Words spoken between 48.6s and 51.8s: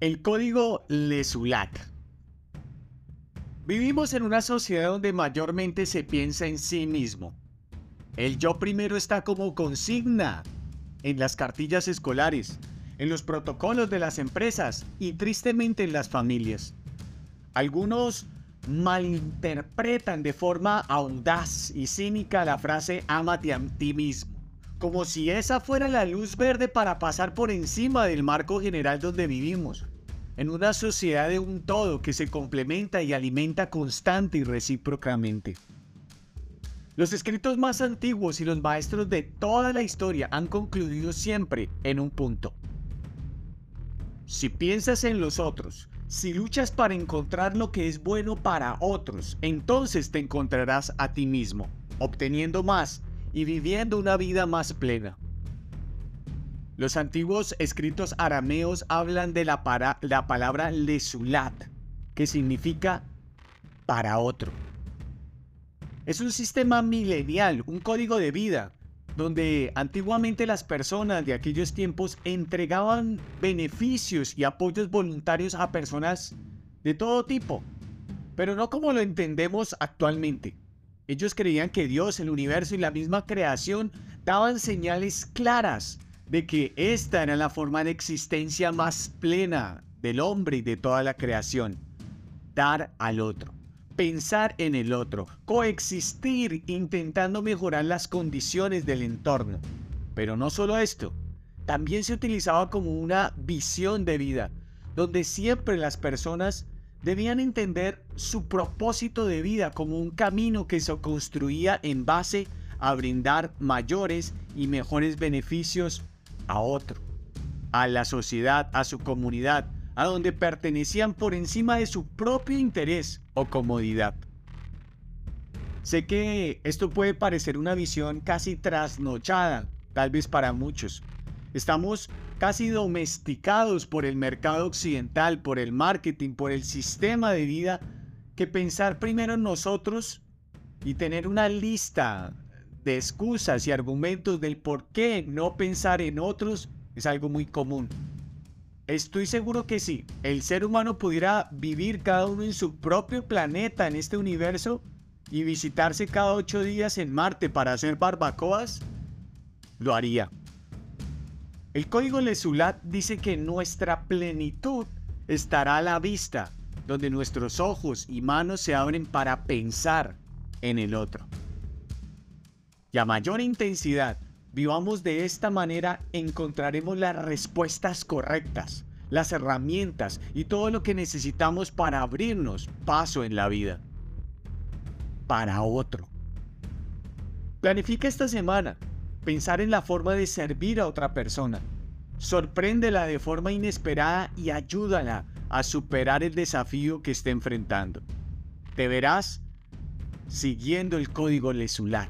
otros, entonces te encontrarás a ti mismo,